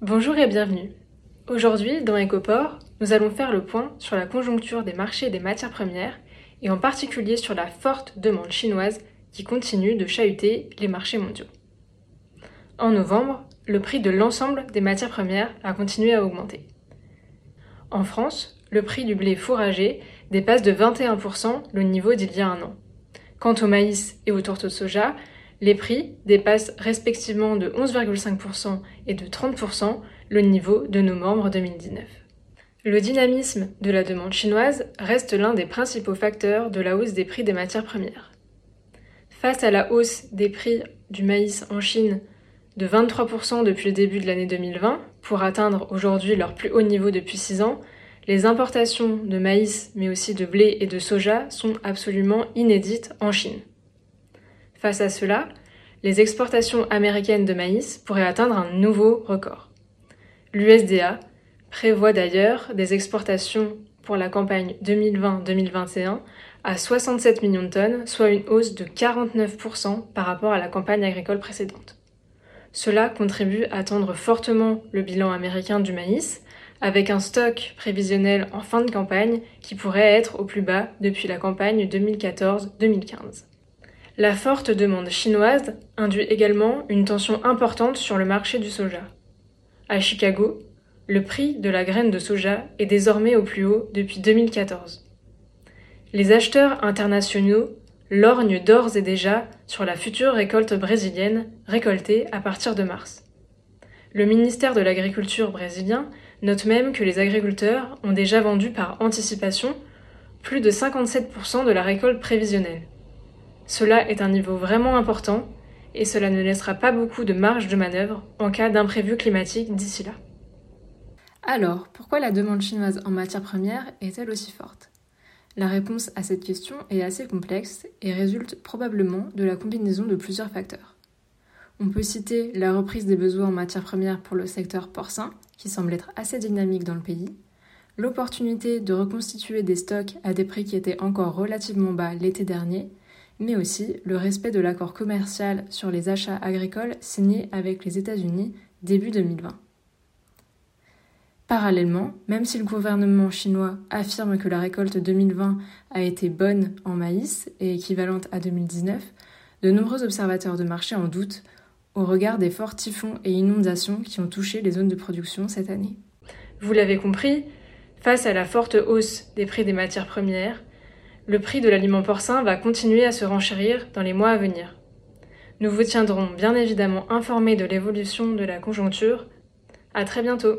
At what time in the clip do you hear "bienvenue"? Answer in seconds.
0.46-0.92